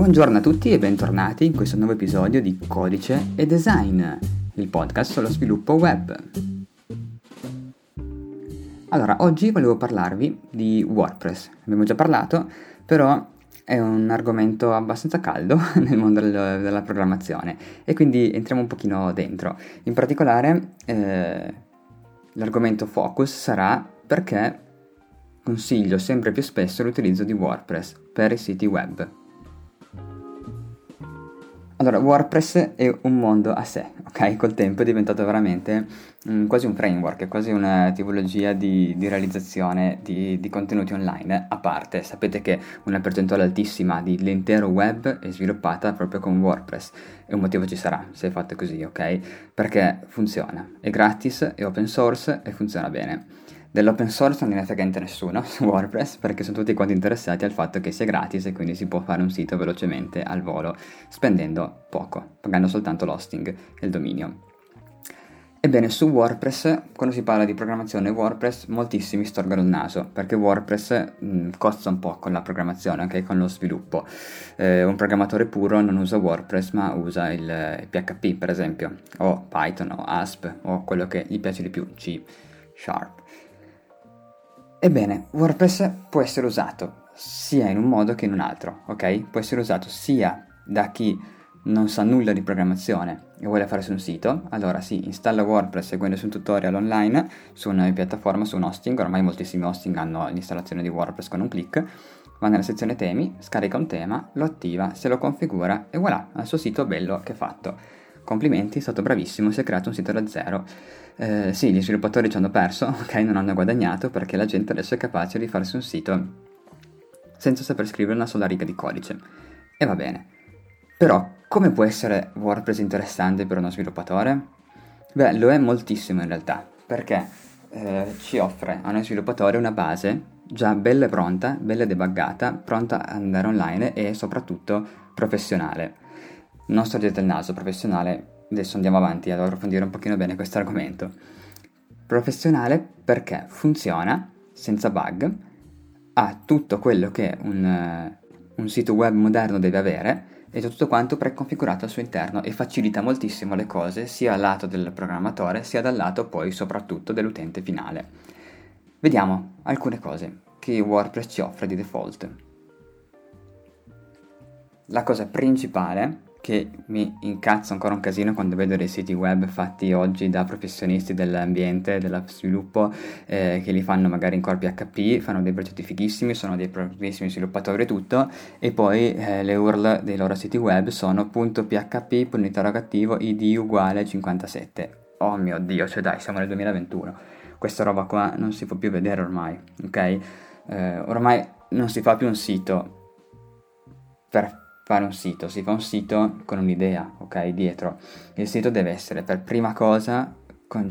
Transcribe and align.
Buongiorno 0.00 0.38
a 0.38 0.40
tutti 0.40 0.72
e 0.72 0.78
bentornati 0.78 1.44
in 1.44 1.54
questo 1.54 1.76
nuovo 1.76 1.92
episodio 1.92 2.40
di 2.40 2.58
Codice 2.66 3.32
e 3.36 3.44
Design, 3.44 4.02
il 4.54 4.68
podcast 4.68 5.12
sullo 5.12 5.28
sviluppo 5.28 5.74
web. 5.74 6.16
Allora, 8.88 9.16
oggi 9.18 9.50
volevo 9.50 9.76
parlarvi 9.76 10.40
di 10.50 10.82
WordPress. 10.88 11.50
Abbiamo 11.64 11.84
già 11.84 11.94
parlato, 11.94 12.48
però 12.86 13.28
è 13.62 13.78
un 13.78 14.08
argomento 14.08 14.72
abbastanza 14.72 15.20
caldo 15.20 15.60
nel 15.76 15.98
mondo 15.98 16.20
del, 16.20 16.62
della 16.62 16.80
programmazione 16.80 17.58
e 17.84 17.92
quindi 17.92 18.32
entriamo 18.32 18.62
un 18.62 18.68
pochino 18.68 19.12
dentro. 19.12 19.58
In 19.82 19.92
particolare 19.92 20.76
eh, 20.86 21.54
l'argomento 22.32 22.86
focus 22.86 23.30
sarà 23.30 23.86
perché 24.06 24.60
consiglio 25.44 25.98
sempre 25.98 26.32
più 26.32 26.42
spesso 26.42 26.82
l'utilizzo 26.82 27.22
di 27.22 27.34
WordPress 27.34 28.00
per 28.14 28.32
i 28.32 28.38
siti 28.38 28.64
web. 28.64 29.19
Allora, 31.80 31.98
WordPress 31.98 32.72
è 32.74 32.94
un 33.04 33.18
mondo 33.18 33.54
a 33.54 33.64
sé, 33.64 33.92
ok? 34.06 34.36
Col 34.36 34.52
tempo 34.52 34.82
è 34.82 34.84
diventato 34.84 35.24
veramente 35.24 35.86
um, 36.26 36.46
quasi 36.46 36.66
un 36.66 36.74
framework, 36.74 37.26
quasi 37.26 37.52
una 37.52 37.90
tipologia 37.92 38.52
di, 38.52 38.92
di 38.98 39.08
realizzazione 39.08 39.98
di, 40.02 40.38
di, 40.38 40.50
contenuti 40.50 40.92
online 40.92 41.46
a 41.48 41.56
parte. 41.56 42.02
Sapete 42.02 42.42
che 42.42 42.60
una 42.82 43.00
percentuale 43.00 43.44
altissima 43.44 44.02
dell'intero 44.02 44.66
web 44.66 45.20
è 45.20 45.30
sviluppata 45.30 45.94
proprio 45.94 46.20
con 46.20 46.38
WordPress 46.38 46.90
e 47.24 47.34
un 47.34 47.40
motivo 47.40 47.64
ci 47.64 47.76
sarà 47.76 48.08
se 48.10 48.26
è 48.26 48.30
fatto 48.30 48.56
così, 48.56 48.82
ok? 48.82 49.18
Perché 49.54 50.00
funziona, 50.08 50.72
è 50.80 50.90
gratis, 50.90 51.54
è 51.54 51.64
open 51.64 51.86
source 51.86 52.42
e 52.44 52.52
funziona 52.52 52.90
bene. 52.90 53.39
Dell'open 53.72 54.10
source 54.10 54.44
non 54.44 54.56
ne 54.56 54.64
frega 54.64 54.82
niente 54.82 54.98
nessuno 54.98 55.42
su 55.44 55.62
WordPress 55.64 56.16
perché 56.16 56.42
sono 56.42 56.56
tutti 56.56 56.74
quanti 56.74 56.92
interessati 56.92 57.44
al 57.44 57.52
fatto 57.52 57.78
che 57.80 57.92
sia 57.92 58.04
gratis 58.04 58.46
e 58.46 58.52
quindi 58.52 58.74
si 58.74 58.86
può 58.86 59.00
fare 59.00 59.22
un 59.22 59.30
sito 59.30 59.56
velocemente 59.56 60.22
al 60.22 60.42
volo 60.42 60.74
spendendo 61.08 61.86
poco, 61.88 62.36
pagando 62.40 62.66
soltanto 62.66 63.04
l'hosting 63.04 63.48
e 63.48 63.86
il 63.86 63.90
dominio. 63.90 64.48
Ebbene, 65.62 65.90
su 65.90 66.08
WordPress, 66.08 66.82
quando 66.96 67.14
si 67.14 67.22
parla 67.22 67.44
di 67.44 67.52
programmazione 67.52 68.08
WordPress, 68.08 68.64
moltissimi 68.68 69.26
storgono 69.26 69.60
il 69.60 69.66
naso, 69.68 70.08
perché 70.10 70.34
WordPress 70.34 71.12
mh, 71.18 71.50
costa 71.58 71.90
un 71.90 71.98
po' 71.98 72.16
con 72.16 72.32
la 72.32 72.40
programmazione, 72.40 73.02
anche 73.02 73.22
con 73.22 73.36
lo 73.36 73.46
sviluppo. 73.46 74.06
Eh, 74.56 74.84
un 74.84 74.96
programmatore 74.96 75.44
puro 75.44 75.82
non 75.82 75.98
usa 75.98 76.16
WordPress, 76.16 76.70
ma 76.70 76.94
usa 76.94 77.30
il, 77.30 77.42
il 77.42 77.88
PHP, 77.88 78.36
per 78.36 78.48
esempio, 78.48 78.94
o 79.18 79.46
Python, 79.50 79.90
o 79.90 80.02
ASP, 80.02 80.50
o 80.62 80.82
quello 80.82 81.06
che 81.06 81.26
gli 81.28 81.38
piace 81.38 81.62
di 81.62 81.68
più, 81.68 81.92
C 81.94 82.22
Sharp. 82.74 83.19
Ebbene, 84.82 85.26
WordPress 85.32 85.90
può 86.08 86.22
essere 86.22 86.46
usato 86.46 87.08
sia 87.12 87.68
in 87.68 87.76
un 87.76 87.84
modo 87.84 88.14
che 88.14 88.24
in 88.24 88.32
un 88.32 88.40
altro, 88.40 88.84
ok? 88.86 89.28
Può 89.28 89.38
essere 89.38 89.60
usato 89.60 89.90
sia 89.90 90.46
da 90.64 90.90
chi 90.90 91.14
non 91.64 91.90
sa 91.90 92.02
nulla 92.02 92.32
di 92.32 92.40
programmazione 92.40 93.24
e 93.38 93.46
vuole 93.46 93.66
fare 93.66 93.82
su 93.82 93.92
un 93.92 93.98
sito, 93.98 94.44
allora 94.48 94.80
si 94.80 95.04
installa 95.04 95.42
WordPress 95.42 95.88
seguendo 95.88 96.16
su 96.16 96.24
un 96.24 96.30
tutorial 96.30 96.74
online 96.74 97.28
su 97.52 97.68
una 97.68 97.92
piattaforma, 97.92 98.46
su 98.46 98.56
un 98.56 98.62
hosting, 98.62 98.98
ormai 98.98 99.20
moltissimi 99.20 99.66
hosting 99.66 99.94
hanno 99.98 100.30
l'installazione 100.30 100.80
di 100.80 100.88
WordPress 100.88 101.28
con 101.28 101.42
un 101.42 101.48
clic, 101.48 101.84
va 102.38 102.48
nella 102.48 102.62
sezione 102.62 102.96
temi, 102.96 103.36
scarica 103.38 103.76
un 103.76 103.86
tema, 103.86 104.30
lo 104.32 104.44
attiva, 104.44 104.94
se 104.94 105.08
lo 105.08 105.18
configura 105.18 105.88
e 105.90 105.98
voilà, 105.98 106.30
ha 106.32 106.40
il 106.40 106.46
suo 106.46 106.56
sito 106.56 106.86
bello 106.86 107.20
che 107.22 107.32
è 107.32 107.36
fatto. 107.36 107.98
Complimenti, 108.30 108.78
è 108.78 108.80
stato 108.80 109.02
bravissimo, 109.02 109.50
si 109.50 109.58
è 109.58 109.64
creato 109.64 109.88
un 109.88 109.94
sito 109.96 110.12
da 110.12 110.24
zero. 110.24 110.64
Eh, 111.16 111.52
sì, 111.52 111.72
gli 111.72 111.82
sviluppatori 111.82 112.30
ci 112.30 112.36
hanno 112.36 112.48
perso, 112.48 112.86
ok, 113.02 113.14
non 113.14 113.34
hanno 113.36 113.54
guadagnato 113.54 114.08
perché 114.08 114.36
la 114.36 114.44
gente 114.44 114.70
adesso 114.70 114.94
è 114.94 114.96
capace 114.96 115.36
di 115.40 115.48
farsi 115.48 115.74
un 115.74 115.82
sito 115.82 116.26
senza 117.36 117.64
saper 117.64 117.88
scrivere 117.88 118.14
una 118.14 118.26
sola 118.26 118.46
riga 118.46 118.64
di 118.64 118.76
codice. 118.76 119.18
E 119.76 119.84
va 119.84 119.96
bene. 119.96 120.26
Però, 120.96 121.28
come 121.48 121.72
può 121.72 121.82
essere 121.82 122.30
WordPress 122.34 122.78
interessante 122.78 123.46
per 123.46 123.58
uno 123.58 123.68
sviluppatore? 123.68 124.40
Beh, 125.12 125.32
lo 125.32 125.50
è 125.50 125.58
moltissimo 125.58 126.22
in 126.22 126.28
realtà, 126.28 126.64
perché 126.86 127.26
eh, 127.70 128.14
ci 128.20 128.38
offre 128.38 128.78
a 128.80 128.92
noi 128.92 129.02
sviluppatori 129.02 129.56
una 129.56 129.72
base 129.72 130.22
già 130.44 130.76
bella 130.76 131.06
e 131.06 131.08
pronta, 131.08 131.58
bella 131.60 131.84
debuggata, 131.84 132.52
pronta 132.52 133.04
ad 133.04 133.16
andare 133.16 133.48
online 133.48 133.92
e 133.92 134.14
soprattutto 134.14 134.86
professionale 135.14 136.00
non 136.70 136.86
sorgete 136.86 137.20
il 137.20 137.26
naso, 137.26 137.52
professionale, 137.52 138.46
adesso 138.50 138.76
andiamo 138.76 138.96
avanti 138.96 139.30
ad 139.30 139.40
approfondire 139.40 139.84
un 139.84 139.90
pochino 139.90 140.16
bene 140.16 140.34
questo 140.34 140.58
argomento. 140.58 141.10
Professionale 142.06 142.84
perché 143.04 143.44
funziona 143.48 144.30
senza 144.52 144.90
bug, 144.90 145.32
ha 146.14 146.40
tutto 146.44 146.78
quello 146.78 147.10
che 147.10 147.36
un, 147.42 148.16
un 148.54 148.68
sito 148.68 148.94
web 148.94 149.14
moderno 149.14 149.58
deve 149.58 149.78
avere 149.78 150.24
e 150.50 150.60
tutto 150.60 150.88
quanto 150.88 151.16
preconfigurato 151.16 151.84
al 151.84 151.90
suo 151.90 152.02
interno 152.02 152.42
e 152.42 152.50
facilita 152.50 153.00
moltissimo 153.00 153.54
le 153.54 153.66
cose 153.66 154.06
sia 154.06 154.34
al 154.34 154.40
lato 154.40 154.66
del 154.66 154.90
programmatore 154.92 155.62
sia 155.62 155.80
dal 155.80 155.94
lato 155.94 156.26
poi 156.26 156.50
soprattutto 156.50 157.12
dell'utente 157.12 157.62
finale. 157.62 158.08
Vediamo 158.98 159.58
alcune 159.62 159.98
cose 159.98 160.40
che 160.58 160.78
WordPress 160.80 161.32
ci 161.32 161.40
offre 161.40 161.66
di 161.66 161.76
default. 161.76 162.28
La 164.86 165.04
cosa 165.04 165.26
principale 165.26 166.28
che 166.50 166.68
mi 166.86 167.16
incazzo 167.20 167.74
ancora 167.74 167.94
un 167.94 168.00
casino 168.00 168.34
quando 168.34 168.56
vedo 168.56 168.74
dei 168.74 168.88
siti 168.88 169.12
web 169.12 169.46
fatti 169.46 169.92
oggi 169.92 170.28
da 170.28 170.42
professionisti 170.42 171.14
dell'ambiente, 171.14 171.98
dello 171.98 172.24
sviluppo, 172.26 172.92
eh, 173.26 173.60
che 173.62 173.70
li 173.70 173.82
fanno 173.82 174.08
magari 174.08 174.34
in 174.34 174.42
core 174.42 174.56
PHP, 174.56 175.20
fanno 175.20 175.42
dei 175.42 175.52
progetti 175.52 175.84
fighissimi, 175.84 176.34
sono 176.34 176.56
dei 176.56 176.66
bravissimi 176.66 177.30
sviluppatori 177.30 177.84
e 177.84 177.86
tutto, 177.86 178.28
e 178.58 178.72
poi 178.72 179.14
eh, 179.14 179.44
le 179.44 179.54
URL 179.54 180.00
dei 180.02 180.16
loro 180.16 180.34
siti 180.34 180.56
web 180.56 180.88
sono 180.88 181.28
.php, 181.28 182.34
interrogativo, 182.34 183.16
id 183.20 183.56
uguale 183.56 184.04
57. 184.04 185.14
Oh 185.18 185.36
mio 185.36 185.60
Dio, 185.60 185.86
cioè 185.86 186.02
dai, 186.02 186.18
siamo 186.18 186.40
nel 186.40 186.48
2021. 186.48 187.14
Questa 187.58 187.84
roba 187.84 188.06
qua 188.06 188.34
non 188.36 188.52
si 188.52 188.66
può 188.66 188.74
più 188.74 188.90
vedere 188.90 189.20
ormai, 189.20 189.56
ok? 189.84 190.18
Eh, 190.66 190.98
ormai 190.98 191.46
non 191.70 191.88
si 191.88 192.02
fa 192.02 192.16
più 192.16 192.26
un 192.26 192.34
sito 192.34 193.14
per 194.28 194.69
fare 194.90 195.04
un 195.04 195.12
sito, 195.12 195.46
si 195.46 195.62
fa 195.62 195.70
un 195.70 195.80
sito 195.80 196.40
con 196.44 196.58
un'idea, 196.58 197.14
ok, 197.18 197.46
dietro. 197.50 198.00
Il 198.34 198.48
sito 198.48 198.70
deve 198.70 198.90
essere 198.90 199.22
per 199.22 199.40
prima 199.40 199.72
cosa 199.72 200.34
con... 200.66 200.88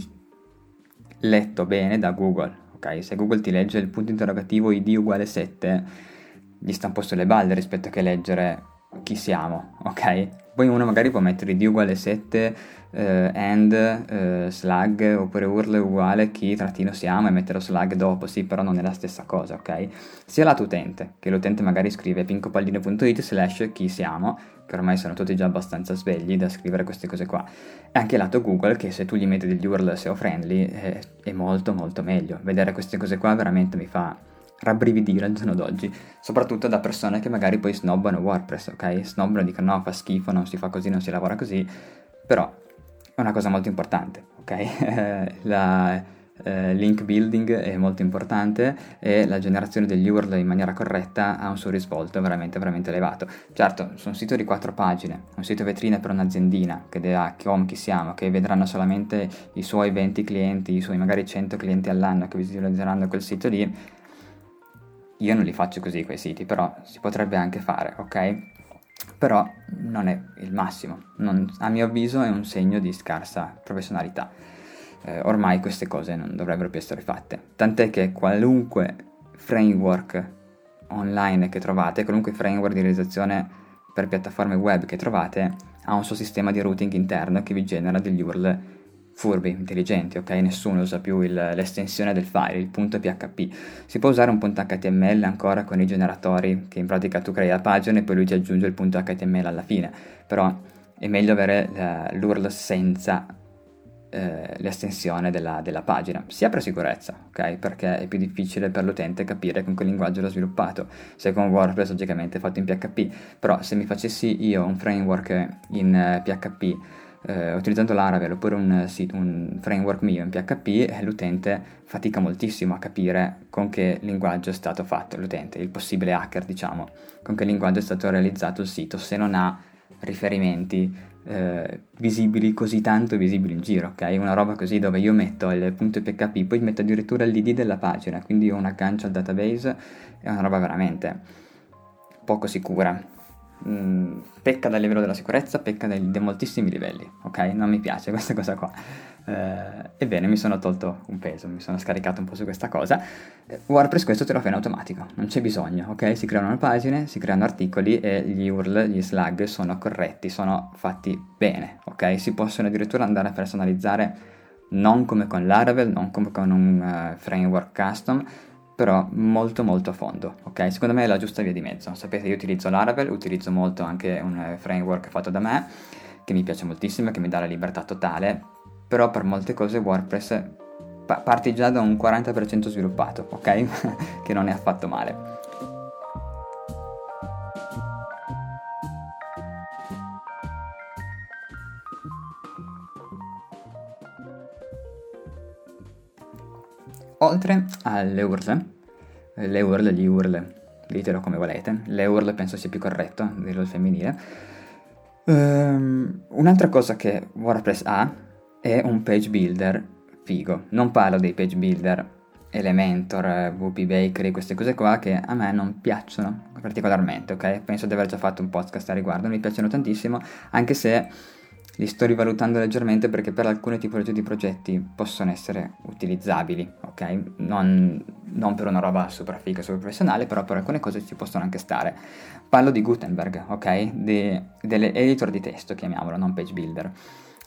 letto 1.20 1.66
bene 1.66 2.00
da 2.00 2.12
Google, 2.12 2.56
ok? 2.76 3.04
Se 3.04 3.18
Google 3.18 3.42
ti 3.42 3.52
legge 3.52 3.78
il 3.78 3.90
punto 3.90 4.12
interrogativo 4.12 4.72
id 4.72 4.88
uguale 4.88 5.26
7, 5.26 5.84
gli 6.60 6.72
sta 6.72 6.88
un 6.88 6.94
po' 6.94 7.02
sulle 7.02 7.26
balle 7.26 7.54
rispetto 7.54 7.90
a 7.90 7.92
che 7.92 8.02
leggere 8.02 8.64
chi 9.04 9.16
siamo, 9.16 9.76
ok? 9.84 10.28
Poi 10.56 10.68
uno 10.68 10.84
magari 10.84 11.10
può 11.10 11.20
mettere 11.20 11.52
id 11.52 11.62
uguale 11.62 11.96
7 11.96 12.56
eh, 12.92 13.32
and 13.34 13.72
eh, 13.72 14.48
slug 14.50 15.16
oppure 15.18 15.46
url 15.46 15.76
uguale 15.76 16.32
chi 16.32 16.56
trattino 16.56 16.92
siamo 16.92 17.28
e 17.28 17.32
mettere 17.32 17.62
slug 17.62 17.94
dopo, 17.94 18.28
sì, 18.28 18.44
però 18.44 18.62
non 18.62 18.78
è 18.78 18.82
la 18.82 18.92
stessa 18.92 19.24
cosa, 19.24 19.54
ok? 19.54 19.88
Sia 20.26 20.44
lato 20.44 20.64
utente, 20.64 21.14
che 21.20 21.30
l'utente 21.30 21.64
magari 21.64 21.90
scrive 21.90 22.26
pincopallino.it 22.26 23.22
slash 23.22 23.70
chi 23.72 23.88
siamo, 23.88 24.38
che 24.66 24.76
ormai 24.76 24.98
sono 24.98 25.14
tutti 25.14 25.36
già 25.36 25.46
abbastanza 25.46 25.94
svegli 25.96 26.36
da 26.36 26.50
scrivere 26.50 26.84
queste 26.84 27.08
cose 27.08 27.26
qua, 27.26 27.46
e 27.92 27.98
anche 27.98 28.18
lato 28.18 28.42
Google 28.42 28.76
che 28.76 28.92
se 28.92 29.06
tu 29.06 29.16
gli 29.16 29.28
metti 29.28 29.48
degli 29.48 29.66
URL 29.66 29.96
SEO 29.96 30.16
friendly 30.16 30.64
eh, 30.66 31.02
è 31.24 31.32
molto 31.32 31.74
molto 31.74 32.04
meglio. 32.04 32.40
Vedere 32.42 32.74
queste 32.74 32.98
cose 32.98 33.18
qua 33.18 33.34
veramente 33.34 33.78
mi 33.78 33.86
fa 33.86 34.16
rabbrividire 34.62 35.26
al 35.26 35.34
giorno 35.34 35.54
d'oggi, 35.54 35.92
soprattutto 36.22 36.68
da 36.68 36.80
persone 36.80 37.20
che 37.20 37.30
magari 37.30 37.60
poi 37.60 37.74
snobbano 37.74 38.20
WordPress, 38.20 38.68
ok? 38.70 39.02
Snobbano 39.04 39.42
e 39.42 39.44
dicono 39.46 39.74
no, 39.74 39.82
fa 39.82 39.92
schifo, 39.92 40.32
non 40.32 40.46
si 40.46 40.58
fa 40.58 40.70
così, 40.70 40.90
non 40.90 41.02
si 41.02 41.12
lavora 41.12 41.36
così, 41.36 41.66
però 42.26 42.54
è 43.16 43.22
una 43.22 43.32
cosa 43.32 43.50
molto 43.50 43.70
importante, 43.70 44.24
ok? 44.40 45.42
la 45.44 46.18
eh, 46.44 46.74
link 46.74 47.04
building 47.04 47.52
è 47.52 47.76
molto 47.78 48.02
importante 48.02 48.76
e 49.00 49.28
la 49.28 49.40
generazione 49.40 49.86
degli 49.86 50.08
URL 50.08 50.38
in 50.38 50.48
maniera 50.48 50.74
corretta 50.74 51.38
ha 51.38 51.50
un 51.50 51.58
suo 51.58 51.70
risvolto 51.70 52.22
veramente 52.22 52.60
veramente 52.60 52.90
elevato. 52.90 53.28
Certo, 53.54 53.92
su 53.96 54.08
un 54.08 54.16
sito 54.16 54.36
di 54.36 54.44
quattro 54.44 54.74
pagine, 54.74 55.24
un 55.36 55.44
sito 55.44 55.64
vetrina 55.64 56.00
per 56.00 56.12
un'aziendina 56.12 56.86
che 56.90 57.14
ha 57.14 57.36
com 57.42 57.66
chi 57.66 57.76
siamo, 57.76 58.14
che 58.14 58.30
vedranno 58.30 58.66
solamente 58.66 59.28
i 59.54 59.64
suoi 59.64 59.92
20 59.92 60.24
clienti, 60.24 60.76
i 60.76 60.82
suoi 60.82 60.98
magari 60.98 61.26
100 61.26 61.58
clienti 61.58 61.90
all'anno 61.90 62.28
che 62.28 62.38
visualizzeranno 62.38 63.08
quel 63.08 63.22
sito 63.22 63.48
lì, 63.50 63.98
io 65.20 65.36
non 65.36 65.44
li 65.44 65.54
faccio 65.54 65.80
così 65.80 66.04
quei 66.04 66.18
siti, 66.18 66.46
però 66.46 66.76
si 66.84 67.00
potrebbe 67.00 67.38
anche 67.38 67.60
fare, 67.60 67.94
ok? 67.98 68.58
però 69.18 69.48
non 69.82 70.08
è 70.08 70.20
il 70.38 70.54
massimo, 70.54 71.02
non, 71.18 71.52
a 71.60 71.70
mio 71.70 71.86
avviso 71.86 72.22
è 72.22 72.30
un 72.30 72.46
segno 72.46 72.80
di 72.80 72.94
scarsa 72.94 73.60
professionalità. 73.64 74.32
Eh, 75.04 75.22
ormai 75.22 75.60
queste 75.60 75.88
cose 75.88 76.16
non 76.16 76.36
dovrebbero 76.36 76.70
più 76.70 76.80
essere 76.80 77.02
fatte, 77.02 77.40
tant'è 77.56 77.90
che 77.90 78.12
qualunque 78.12 78.96
framework 79.36 80.32
online 80.88 81.50
che 81.50 81.60
trovate, 81.60 82.04
qualunque 82.04 82.34
framework 82.34 82.74
di 82.74 82.82
realizzazione 82.82 83.48
per 83.94 84.08
piattaforme 84.08 84.56
web 84.56 84.86
che 84.86 84.98
trovate, 84.98 85.56
ha 85.86 85.94
un 85.94 86.04
suo 86.04 86.16
sistema 86.16 86.52
di 86.52 86.62
routing 86.62 86.94
interno 86.94 87.44
che 87.44 87.54
vi 87.54 87.66
genera 87.66 88.00
degli 88.00 88.22
URL 88.22 88.60
furbi, 89.20 89.50
intelligenti, 89.50 90.18
ok? 90.18 90.30
Nessuno 90.30 90.80
usa 90.80 91.00
più 91.00 91.20
il, 91.20 91.34
l'estensione 91.34 92.14
del 92.14 92.24
file, 92.24 92.58
il 92.58 92.68
punto 92.68 93.02
PHP. 93.02 93.54
Si 93.86 94.00
può 94.00 94.12
usare 94.12 94.32
un 94.32 94.38
punto 94.38 94.64
HTML 94.64 95.24
ancora 95.24 95.66
con 95.66 95.82
i 95.82 95.86
generatori, 95.86 96.68
che 96.70 96.80
in 96.80 96.86
pratica 96.86 97.20
tu 97.20 97.34
crei 97.34 97.50
la 97.50 97.60
pagina 97.60 98.00
e 98.00 98.04
poi 98.04 98.16
lui 98.16 98.26
ti 98.26 98.34
aggiunge 98.34 98.66
il 98.66 98.72
punto 98.72 98.98
HTML 98.98 99.46
alla 99.46 99.62
fine, 99.62 99.92
però 100.26 100.58
è 100.98 101.08
meglio 101.10 101.34
avere 101.34 101.70
uh, 101.70 102.18
l'URL 102.18 102.50
senza 102.50 103.26
eh, 104.10 104.54
l'estensione 104.56 105.32
della, 105.32 105.60
della, 105.62 105.82
pagina, 105.82 106.24
sia 106.28 106.48
per 106.48 106.62
sicurezza, 106.62 107.14
ok? 107.28 107.58
Perché 107.58 107.98
è 107.98 108.08
più 108.08 108.20
difficile 108.20 108.70
per 108.70 108.86
l'utente 108.86 109.26
capire 109.26 109.66
con 109.66 109.76
che 109.76 109.84
linguaggio 109.84 110.22
l'ho 110.22 110.30
sviluppato. 110.30 110.88
Se 111.18 111.34
con 111.34 111.50
WordPress 111.50 111.90
logicamente 111.90 112.38
è 112.38 112.40
fatto 112.40 112.60
in 112.60 112.66
PHP, 112.66 113.38
però 113.38 113.62
se 113.62 113.76
mi 113.76 113.84
facessi 113.84 114.46
io 114.46 114.64
un 114.64 114.78
framework 114.78 115.58
in 115.72 115.94
uh, 115.94 116.16
eh, 116.16 116.22
PHP 116.24 117.08
eh, 117.24 117.54
utilizzando 117.54 117.94
Laravel 117.94 118.32
oppure 118.32 118.56
un, 118.56 118.86
sì, 118.88 119.10
un, 119.14 119.58
framework 119.62 120.02
mio 120.02 120.24
in 120.24 120.30
PHP, 120.30 120.68
eh, 120.90 121.04
l'utente 121.04 121.62
fatica 121.84 122.20
moltissimo 122.20 122.76
a 122.76 122.80
capire 122.80 123.48
con 123.50 123.70
che 123.70 124.00
linguaggio 124.02 124.50
è 124.50 124.54
stato 124.54 124.84
fatto 124.84 125.18
l'utente, 125.18 125.58
il 125.60 125.70
possibile 125.70 126.14
hacker 126.14 126.46
diciamo, 126.46 126.88
con 127.24 127.36
che 127.36 127.46
linguaggio 127.46 127.80
è 127.80 127.82
stato 127.82 128.10
realizzato 128.10 128.62
il 128.62 128.68
sito 128.68 128.98
se 128.98 129.18
non 129.18 129.36
ha 129.36 129.60
riferimenti 130.02 131.08
eh, 131.26 131.82
visibili, 131.98 132.54
così 132.54 132.82
tanto 132.82 133.18
visibili 133.18 133.54
in 133.54 133.62
giro, 133.62 133.90
ok? 133.90 134.18
Una 134.20 134.34
roba 134.34 134.56
così 134.56 134.80
dove 134.80 135.00
io 135.00 135.14
metto 135.14 135.52
il 135.52 135.74
punto 135.74 136.02
PHP, 136.02 136.46
poi 136.46 136.60
metto 136.60 136.82
addirittura 136.82 137.26
l'id 137.26 137.52
della 137.52 137.78
pagina, 137.78 138.22
quindi 138.24 138.50
ho 138.50 138.56
un 138.56 138.66
aggancio 138.66 139.06
al 139.06 139.12
database, 139.12 139.76
è 140.22 140.30
una 140.30 140.42
roba 140.42 140.58
veramente 140.60 141.20
poco 142.24 142.48
sicura. 142.48 143.18
Mm, 143.68 144.20
pecca 144.42 144.70
dal 144.70 144.80
livello 144.80 145.02
della 145.02 145.14
sicurezza, 145.14 145.60
pecca 145.60 145.86
dai, 145.86 146.12
dai 146.12 146.22
moltissimi 146.22 146.70
livelli, 146.70 147.10
ok? 147.24 147.38
Non 147.54 147.70
mi 147.70 147.80
piace 147.80 148.12
questa 148.12 148.34
cosa 148.34 148.56
qua. 148.56 148.72
Eh, 149.26 149.90
ebbene, 149.98 150.28
mi 150.28 150.38
sono 150.38 150.60
tolto 150.60 151.00
un 151.08 151.20
peso, 151.20 151.48
mi 151.48 151.60
sono 151.60 151.78
scaricato 151.78 152.22
un 152.22 152.26
po' 152.26 152.36
su 152.36 152.46
questa 152.46 152.70
cosa. 152.70 153.02
Eh, 153.46 153.60
WordPress 153.66 154.06
questo 154.06 154.24
te 154.24 154.32
lo 154.32 154.40
fa 154.40 154.48
in 154.48 154.54
automatico, 154.54 155.06
non 155.16 155.28
c'è 155.28 155.42
bisogno, 155.42 155.88
ok? 155.90 156.16
Si 156.16 156.26
creano 156.26 156.58
pagine, 156.58 157.06
si 157.08 157.20
creano 157.20 157.44
articoli 157.44 158.00
e 158.00 158.22
gli 158.22 158.48
URL, 158.48 158.86
gli 158.86 159.02
slug 159.02 159.44
sono 159.44 159.78
corretti, 159.78 160.30
sono 160.30 160.72
fatti 160.76 161.20
bene, 161.38 161.80
ok? 161.86 162.20
Si 162.20 162.34
possono 162.34 162.70
addirittura 162.70 163.04
andare 163.04 163.28
a 163.28 163.32
personalizzare 163.32 164.38
non 164.72 165.06
come 165.06 165.28
con 165.28 165.46
Laravel, 165.48 165.90
non 165.90 166.12
come 166.12 166.32
con 166.32 166.52
un 166.52 166.80
uh, 166.80 167.18
framework 167.18 167.76
custom, 167.76 168.24
però 168.80 169.06
molto 169.12 169.62
molto 169.66 169.90
a 169.90 169.94
fondo, 169.94 170.36
ok? 170.44 170.72
Secondo 170.72 170.94
me 170.94 171.04
è 171.04 171.08
la 171.08 171.18
giusta 171.18 171.42
via 171.42 171.52
di 171.52 171.60
mezzo. 171.60 171.94
Sapete, 171.96 172.30
io 172.30 172.36
utilizzo 172.36 172.70
Laravel, 172.70 173.12
utilizzo 173.12 173.52
molto 173.52 173.84
anche 173.84 174.22
un 174.24 174.38
eh, 174.38 174.58
framework 174.58 175.10
fatto 175.10 175.30
da 175.30 175.40
me, 175.40 175.68
che 176.24 176.32
mi 176.32 176.44
piace 176.44 176.64
moltissimo, 176.64 177.12
che 177.12 177.20
mi 177.20 177.28
dà 177.28 177.42
la 177.42 177.46
libertà 177.46 177.84
totale, 177.84 178.42
però 178.88 179.12
per 179.12 179.26
molte 179.26 179.54
cose 179.54 179.80
WordPress 179.80 180.42
pa- 181.06 181.20
parti 181.20 181.54
già 181.54 181.70
da 181.72 181.82
un 181.82 181.98
40% 182.02 182.70
sviluppato, 182.70 183.28
ok? 183.30 184.24
che 184.24 184.34
non 184.34 184.48
è 184.48 184.54
affatto 184.54 184.88
male. 184.88 185.40
Oltre 197.20 197.66
alle 197.84 198.22
URL, 198.22 198.66
le 199.36 199.62
URL, 199.62 199.90
gli 199.90 200.06
URL, 200.06 200.56
ditelo 200.88 201.20
come 201.20 201.38
volete, 201.38 201.82
le 201.86 202.06
URL 202.06 202.34
penso 202.34 202.56
sia 202.56 202.70
più 202.70 202.80
corretto 202.80 203.30
dirlo 203.38 203.62
al 203.62 203.68
femminile. 203.68 204.20
Um, 205.26 206.24
un'altra 206.30 206.70
cosa 206.70 206.96
che 206.96 207.28
WordPress 207.34 207.84
ha 207.86 208.12
è 208.62 208.82
un 208.84 209.04
page 209.04 209.30
builder 209.30 209.86
figo. 210.24 210.66
Non 210.70 210.92
parlo 210.92 211.18
dei 211.18 211.34
page 211.34 211.56
builder 211.56 212.18
Elementor, 212.52 213.54
WP 213.58 213.82
Bakery, 213.84 214.32
queste 214.32 214.56
cose 214.56 214.74
qua 214.74 214.98
che 214.98 215.14
a 215.14 215.34
me 215.36 215.52
non 215.52 215.82
piacciono 215.82 216.48
particolarmente, 216.60 217.34
ok? 217.34 217.60
Penso 217.60 217.86
di 217.86 217.94
aver 217.94 218.08
già 218.08 218.18
fatto 218.18 218.42
un 218.42 218.50
podcast 218.50 218.90
a 218.90 218.94
riguardo, 218.94 219.28
mi 219.28 219.40
piacciono 219.40 219.68
tantissimo, 219.68 220.20
anche 220.52 220.74
se 220.74 221.08
li 221.80 221.88
sto 221.88 222.06
rivalutando 222.06 222.60
leggermente 222.60 223.08
perché 223.08 223.32
per 223.32 223.46
alcune 223.46 223.78
tipologie 223.78 224.12
di 224.12 224.22
progetti 224.22 224.86
possono 224.96 225.32
essere 225.32 225.76
utilizzabili, 225.84 226.70
ok? 226.82 227.22
Non, 227.38 228.04
non 228.34 228.54
per 228.54 228.68
una 228.68 228.80
roba 228.80 229.08
super 229.08 229.40
figa, 229.40 229.62
super 229.62 229.80
professionale, 229.80 230.26
però 230.26 230.44
per 230.44 230.58
alcune 230.58 230.82
cose 230.82 231.06
ci 231.06 231.16
possono 231.16 231.46
anche 231.46 231.58
stare. 231.58 231.96
Parlo 232.50 232.72
di 232.72 232.82
Gutenberg, 232.82 233.46
ok? 233.48 233.92
De, 233.94 234.44
delle 234.62 234.94
editor 234.94 235.30
di 235.30 235.40
testo, 235.40 235.74
chiamiamolo, 235.74 236.18
non 236.18 236.34
page 236.34 236.52
builder. 236.52 236.92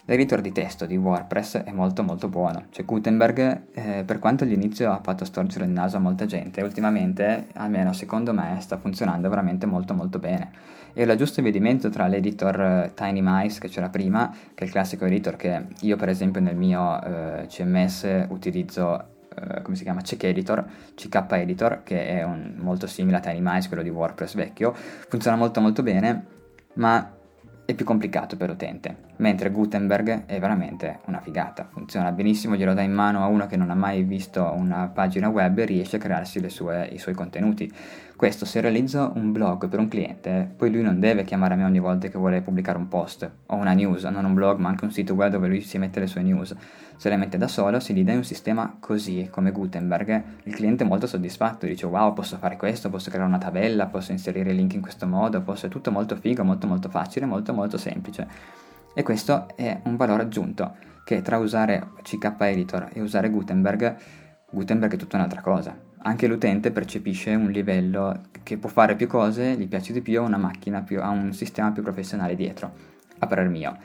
L'editor 0.07 0.41
di 0.41 0.51
testo 0.51 0.87
di 0.87 0.97
WordPress 0.97 1.59
è 1.59 1.71
molto 1.71 2.03
molto 2.03 2.29
buono, 2.29 2.65
cioè 2.71 2.87
Gutenberg 2.87 3.63
eh, 3.73 4.03
per 4.05 4.19
quanto 4.19 4.45
all'inizio 4.45 4.91
ha 4.91 5.01
fatto 5.01 5.25
storcere 5.27 5.67
il 5.67 5.71
naso 5.71 5.99
a 5.99 6.01
molta 6.01 6.25
gente, 6.27 6.61
ultimamente 6.63 7.47
almeno 7.53 7.93
secondo 7.93 8.33
me 8.33 8.57
sta 8.59 8.79
funzionando 8.79 9.29
veramente 9.29 9.65
molto 9.65 9.95
molto 9.95 10.19
bene 10.19 10.51
e 10.95 11.05
la 11.05 11.15
giusta 11.15 11.43
via 11.43 11.51
di 11.51 11.61
mezzo 11.61 11.89
tra 11.89 12.07
l'editor 12.07 12.61
eh, 12.61 12.93
Tiny 12.95 13.21
Mice 13.23 13.61
che 13.61 13.69
c'era 13.69 13.89
prima, 13.89 14.31
che 14.55 14.65
è 14.65 14.67
il 14.67 14.73
classico 14.73 15.05
editor 15.05 15.37
che 15.37 15.67
io 15.81 15.97
per 15.97 16.09
esempio 16.09 16.41
nel 16.41 16.57
mio 16.57 17.03
eh, 17.03 17.47
CMS 17.47 18.27
utilizzo 18.29 19.11
Uh, 19.35 19.63
come 19.63 19.77
si 19.77 19.83
chiama, 19.83 20.03
Check 20.03 20.25
Editor, 20.25 20.63
CK 20.95 21.27
Editor, 21.31 21.83
che 21.85 22.07
è 22.07 22.23
un, 22.23 22.53
molto 22.59 22.87
simile 22.87 23.17
a 23.17 23.21
Tiny 23.21 23.39
Mice, 23.41 23.67
quello 23.69 23.83
di 23.83 23.89
WordPress 23.89 24.35
vecchio, 24.35 24.75
funziona 24.75 25.39
molto 25.39 25.63
molto 25.63 25.83
bene, 25.83 26.27
ma 26.75 27.11
è 27.65 27.73
più 27.73 27.87
complicato 27.87 28.37
per 28.37 28.51
l'utente, 28.51 28.97
mentre 29.17 29.51
Gutenberg 29.51 30.27
è 30.27 30.39
veramente 30.39 31.01
una 31.07 31.21
figata, 31.21 31.69
funziona 31.71 32.13
benissimo, 32.13 32.57
glielo 32.57 32.75
dà 32.75 32.83
in 32.83 32.93
mano 32.93 33.23
a 33.23 33.27
uno 33.27 33.47
che 33.47 33.57
non 33.57 33.71
ha 33.71 33.75
mai 33.75 34.03
visto 34.03 34.53
una 34.57 34.91
pagina 34.93 35.29
web 35.29 35.59
e 35.59 35.65
riesce 35.65 35.97
a 35.97 35.99
crearsi 35.99 36.49
sue, 36.49 36.89
i 36.93 36.99
suoi 36.99 37.15
contenuti. 37.15 37.73
Questo 38.17 38.45
se 38.45 38.61
realizzo 38.61 39.11
un 39.17 39.33
blog 39.33 39.69
per 39.69 39.81
un 39.81 39.89
cliente, 39.89 40.49
poi 40.57 40.71
lui 40.71 40.83
non 40.83 41.01
deve 41.01 41.25
chiamare 41.25 41.57
me 41.57 41.65
ogni 41.65 41.81
volta 41.81 42.07
che 42.07 42.19
vuole 42.19 42.41
pubblicare 42.41 42.79
un 42.79 42.87
post 42.87 43.29
o 43.47 43.57
una 43.57 43.73
news, 43.73 44.05
non 44.05 44.25
un 44.25 44.35
blog 44.35 44.61
ma 44.61 44.69
anche 44.69 44.85
un 44.85 44.93
sito 44.93 45.15
web 45.15 45.33
dove 45.33 45.49
lui 45.49 45.61
si 45.61 45.77
mette 45.77 45.99
le 45.99 46.07
sue 46.07 46.23
news. 46.23 46.55
Se 46.97 47.09
le 47.09 47.17
mette 47.17 47.37
da 47.37 47.49
solo, 47.49 47.81
se 47.81 47.93
gli 47.93 48.05
dai 48.05 48.15
un 48.15 48.23
sistema 48.23 48.77
così 48.79 49.27
come 49.29 49.51
Gutenberg, 49.51 50.23
il 50.45 50.55
cliente 50.55 50.85
è 50.85 50.87
molto 50.87 51.09
soddisfatto, 51.09 51.67
dice 51.67 51.87
wow 51.87 52.13
posso 52.13 52.37
fare 52.37 52.57
questo, 52.57 52.91
posso 52.91 53.11
creare 53.11 53.29
una 53.29 53.39
tabella, 53.39 53.87
posso 53.87 54.13
inserire 54.13 54.53
i 54.53 54.55
link 54.55 54.75
in 54.75 54.83
questo 54.83 55.07
modo, 55.09 55.41
posso... 55.41 55.67
è 55.67 55.69
tutto 55.69 55.91
molto 55.91 56.15
figo, 56.15 56.45
molto 56.45 56.69
molto 56.69 56.89
facile, 56.89 57.27
molto 57.27 57.53
molto 57.53 57.77
semplice. 57.77 58.62
E 58.95 59.03
questo 59.03 59.49
è 59.57 59.81
un 59.85 59.97
valore 59.97 60.23
aggiunto, 60.23 60.77
che 61.05 61.23
tra 61.23 61.39
usare 61.39 61.93
CK 62.03 62.35
Editor 62.39 62.91
e 62.93 63.01
usare 63.01 63.31
Gutenberg, 63.31 63.97
Gutenberg 64.51 64.95
è 64.95 64.97
tutta 64.97 65.17
un'altra 65.17 65.41
cosa 65.41 65.91
anche 66.03 66.27
l'utente 66.27 66.71
percepisce 66.71 67.35
un 67.35 67.51
livello 67.51 68.23
che 68.43 68.57
può 68.59 68.69
fare 68.69 68.97
più 68.97 69.07
cose, 69.07 69.57
gli 69.57 69.69
piace 69.69 69.93
di 69.93 70.01
più, 70.01 70.21
ha 70.21 70.25
una 70.25 70.37
macchina 70.37 70.83
più, 70.83 71.01
ha 71.01 71.09
un 71.09 71.33
sistema 71.33 71.71
più 71.71 71.83
professionale 71.83 72.35
dietro, 72.35 72.73
a 73.19 73.27
parer 73.27 73.49
mio. 73.49 73.77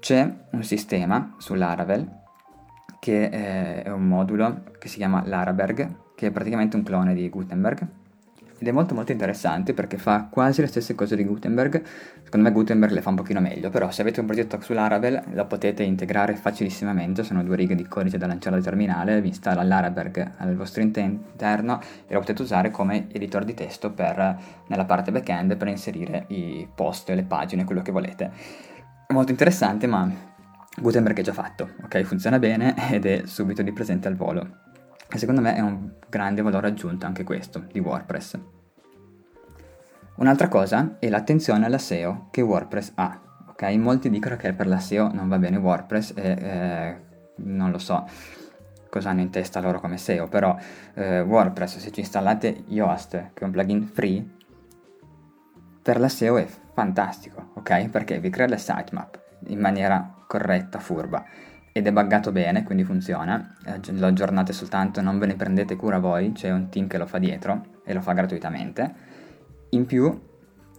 C'è 0.00 0.28
un 0.50 0.62
sistema 0.64 1.34
su 1.38 1.54
Laravel 1.54 2.20
che 2.98 3.30
è 3.30 3.90
un 3.90 4.06
modulo 4.06 4.62
che 4.78 4.88
si 4.88 4.96
chiama 4.96 5.22
Laraberg, 5.24 6.14
che 6.14 6.28
è 6.28 6.30
praticamente 6.30 6.76
un 6.76 6.82
clone 6.82 7.14
di 7.14 7.28
Gutenberg, 7.28 7.86
ed 8.62 8.68
è 8.68 8.70
molto 8.70 8.94
molto 8.94 9.10
interessante 9.10 9.74
perché 9.74 9.98
fa 9.98 10.28
quasi 10.30 10.60
le 10.60 10.68
stesse 10.68 10.94
cose 10.94 11.16
di 11.16 11.24
Gutenberg. 11.24 11.82
Secondo 12.22 12.48
me 12.48 12.54
Gutenberg 12.54 12.92
le 12.92 13.02
fa 13.02 13.08
un 13.08 13.16
pochino 13.16 13.40
meglio, 13.40 13.70
però 13.70 13.90
se 13.90 14.02
avete 14.02 14.20
un 14.20 14.26
progetto 14.26 14.60
su 14.60 14.72
Laravel 14.72 15.20
lo 15.32 15.46
potete 15.46 15.82
integrare 15.82 16.36
facilissimamente, 16.36 17.24
sono 17.24 17.42
due 17.42 17.56
righe 17.56 17.74
di 17.74 17.88
codice 17.88 18.18
da 18.18 18.28
lanciare 18.28 18.54
al 18.54 18.62
terminale, 18.62 19.20
vi 19.20 19.26
installa 19.26 19.64
Laraberg 19.64 20.34
al 20.36 20.54
vostro 20.54 20.80
interno 20.80 21.80
e 22.06 22.14
lo 22.14 22.20
potete 22.20 22.42
usare 22.42 22.70
come 22.70 23.08
editor 23.10 23.42
di 23.44 23.54
testo 23.54 23.90
per, 23.90 24.38
nella 24.68 24.84
parte 24.84 25.10
backend 25.10 25.56
per 25.56 25.66
inserire 25.66 26.26
i 26.28 26.68
post, 26.72 27.10
le 27.10 27.24
pagine, 27.24 27.64
quello 27.64 27.82
che 27.82 27.90
volete. 27.90 28.30
È 29.08 29.12
molto 29.12 29.32
interessante, 29.32 29.88
ma 29.88 30.08
Gutenberg 30.76 31.18
è 31.18 31.22
già 31.22 31.32
fatto, 31.32 31.70
ok? 31.82 32.00
Funziona 32.02 32.38
bene 32.38 32.76
ed 32.92 33.06
è 33.06 33.22
subito 33.24 33.62
di 33.62 33.72
presente 33.72 34.06
al 34.06 34.14
volo. 34.14 34.70
E 35.12 35.18
secondo 35.18 35.42
me 35.42 35.54
è 35.54 35.60
un 35.60 35.90
grande 36.08 36.40
valore 36.40 36.68
aggiunto 36.68 37.04
anche 37.04 37.22
questo 37.22 37.66
di 37.70 37.80
WordPress. 37.80 38.38
Un'altra 40.14 40.48
cosa 40.48 40.96
è 40.98 41.10
l'attenzione 41.10 41.66
alla 41.66 41.76
SEO 41.76 42.28
che 42.30 42.40
WordPress 42.40 42.92
ha. 42.94 43.20
Ok, 43.48 43.62
molti 43.76 44.08
dicono 44.08 44.36
che 44.36 44.54
per 44.54 44.66
la 44.66 44.78
SEO 44.78 45.12
non 45.12 45.28
va 45.28 45.38
bene 45.38 45.58
WordPress 45.58 46.14
e 46.16 46.22
eh, 46.22 46.96
non 47.36 47.70
lo 47.70 47.78
so 47.78 48.06
cosa 48.88 49.10
hanno 49.10 49.20
in 49.20 49.30
testa 49.30 49.60
loro 49.60 49.80
come 49.80 49.98
SEO, 49.98 50.28
però 50.28 50.56
eh, 50.94 51.20
WordPress 51.20 51.78
se 51.78 51.90
ci 51.90 52.00
installate 52.00 52.64
Yoast, 52.68 53.10
che 53.34 53.40
è 53.40 53.44
un 53.44 53.50
plugin 53.50 53.86
free, 53.86 54.24
per 55.82 56.00
la 56.00 56.08
SEO 56.08 56.38
è 56.38 56.46
fantastico, 56.72 57.50
ok? 57.54 57.88
Perché 57.88 58.18
vi 58.18 58.30
crea 58.30 58.46
le 58.46 58.58
sitemap 58.58 59.20
in 59.46 59.58
maniera 59.58 60.14
corretta, 60.26 60.78
furba 60.78 61.24
ed 61.72 61.86
è 61.86 61.92
buggato 61.92 62.32
bene, 62.32 62.62
quindi 62.64 62.84
funziona. 62.84 63.56
Eh, 63.64 63.80
lo 63.92 64.06
aggiornate 64.06 64.52
soltanto, 64.52 65.00
non 65.00 65.18
ve 65.18 65.26
ne 65.26 65.34
prendete 65.36 65.74
cura 65.74 65.98
voi, 65.98 66.32
c'è 66.32 66.50
un 66.50 66.68
team 66.68 66.86
che 66.86 66.98
lo 66.98 67.06
fa 67.06 67.18
dietro 67.18 67.64
e 67.84 67.94
lo 67.94 68.00
fa 68.00 68.12
gratuitamente. 68.12 68.94
In 69.70 69.86
più, 69.86 70.20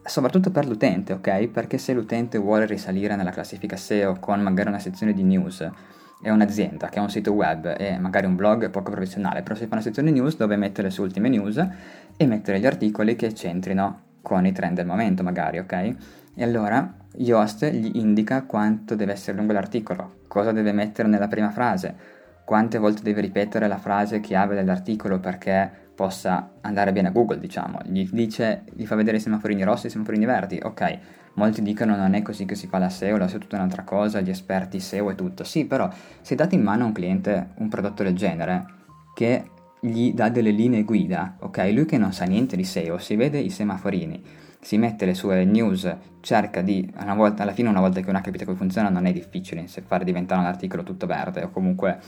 soprattutto 0.03 0.51
per 0.51 0.67
l'utente, 0.67 1.13
ok? 1.13 1.47
Perché 1.47 1.77
se 1.77 1.93
l'utente 1.93 2.37
vuole 2.37 2.65
risalire 2.65 3.15
nella 3.15 3.31
classifica 3.31 3.75
SEO 3.75 4.17
con 4.19 4.39
magari 4.41 4.69
una 4.69 4.79
sezione 4.79 5.13
di 5.13 5.23
news 5.23 5.67
è 6.21 6.29
un'azienda 6.29 6.87
che 6.87 6.99
ha 6.99 7.01
un 7.01 7.09
sito 7.09 7.33
web 7.33 7.75
e 7.77 7.99
magari 7.99 8.27
un 8.27 8.35
blog 8.35 8.69
poco 8.69 8.91
professionale, 8.91 9.41
però 9.43 9.55
si 9.55 9.65
fa 9.65 9.73
una 9.73 9.81
sezione 9.81 10.09
news 10.09 10.37
dove 10.37 10.55
mettere 10.55 10.87
le 10.87 10.93
sue 10.93 11.03
ultime 11.03 11.27
news 11.27 11.67
e 12.15 12.25
mettere 12.25 12.59
gli 12.59 12.65
articoli 12.65 13.17
che 13.17 13.33
c'entrino 13.33 14.11
con 14.21 14.45
i 14.45 14.53
trend 14.53 14.77
del 14.77 14.85
momento, 14.85 15.21
magari, 15.21 15.57
ok? 15.57 15.95
E 16.35 16.43
allora 16.43 16.95
Yoast 17.15 17.69
gli 17.69 17.97
indica 17.97 18.43
quanto 18.43 18.95
deve 18.95 19.11
essere 19.11 19.35
lungo 19.35 19.51
l'articolo, 19.51 20.21
cosa 20.33 20.51
deve 20.51 20.71
mettere 20.71 21.07
nella 21.07 21.27
prima 21.27 21.51
frase, 21.51 21.95
quante 22.43 22.79
volte 22.79 23.03
deve 23.03 23.21
ripetere 23.21 23.67
la 23.67 23.77
frase 23.77 24.19
chiave 24.19 24.55
dell'articolo 24.55 25.19
perché 25.19 25.69
possa 25.93 26.53
andare 26.61 26.91
bene 26.91 27.09
a 27.09 27.11
Google, 27.11 27.37
diciamo. 27.37 27.77
Gli 27.85 28.09
dice, 28.11 28.63
gli 28.73 28.87
fa 28.87 28.95
vedere 28.95 29.17
i 29.17 29.19
semaforini 29.19 29.61
rossi 29.61 29.85
e 29.85 29.89
i 29.89 29.91
semaforini 29.91 30.25
verdi, 30.25 30.59
ok 30.59 30.99
Molti 31.35 31.61
dicono 31.61 31.95
non 31.95 32.15
è 32.15 32.23
così 32.23 32.45
che 32.45 32.55
si 32.55 32.65
fa 32.65 32.79
la 32.79 32.89
SEO, 32.89 33.17
la 33.17 33.27
SEO 33.27 33.37
è 33.37 33.41
tutta 33.41 33.57
un'altra 33.57 33.83
cosa, 33.83 34.21
gli 34.21 34.31
esperti 34.31 34.79
SEO 34.79 35.11
e 35.11 35.15
tutto. 35.15 35.43
Sì, 35.43 35.65
però 35.65 35.87
se 36.21 36.33
date 36.33 36.55
in 36.55 36.63
mano 36.63 36.83
a 36.83 36.87
un 36.87 36.93
cliente 36.93 37.49
un 37.57 37.69
prodotto 37.69 38.01
del 38.01 38.15
genere 38.15 38.65
che 39.13 39.45
gli 39.79 40.13
dà 40.13 40.29
delle 40.29 40.49
linee 40.49 40.83
guida, 40.83 41.35
ok? 41.41 41.69
Lui 41.71 41.85
che 41.85 41.99
non 41.99 42.11
sa 42.11 42.25
niente 42.25 42.55
di 42.55 42.63
SEO, 42.63 42.97
si 42.97 43.15
vede 43.15 43.37
i 43.37 43.51
semaforini, 43.51 44.23
si 44.63 44.77
mette 44.77 45.05
le 45.05 45.13
sue 45.13 45.43
news, 45.43 45.93
cerca 46.21 46.61
di, 46.61 46.89
volta, 47.15 47.43
alla 47.43 47.51
fine 47.51 47.67
una 47.67 47.81
volta 47.81 47.99
che 47.99 48.09
uno 48.09 48.17
ha 48.17 48.21
come 48.21 48.57
funziona 48.57 48.87
non 48.87 49.05
è 49.05 49.11
difficile 49.11 49.67
se 49.67 49.81
fare 49.81 50.05
diventare 50.05 50.39
un 50.39 50.47
articolo 50.47 50.83
tutto 50.83 51.05
verde 51.05 51.43
o 51.43 51.49
comunque 51.49 51.99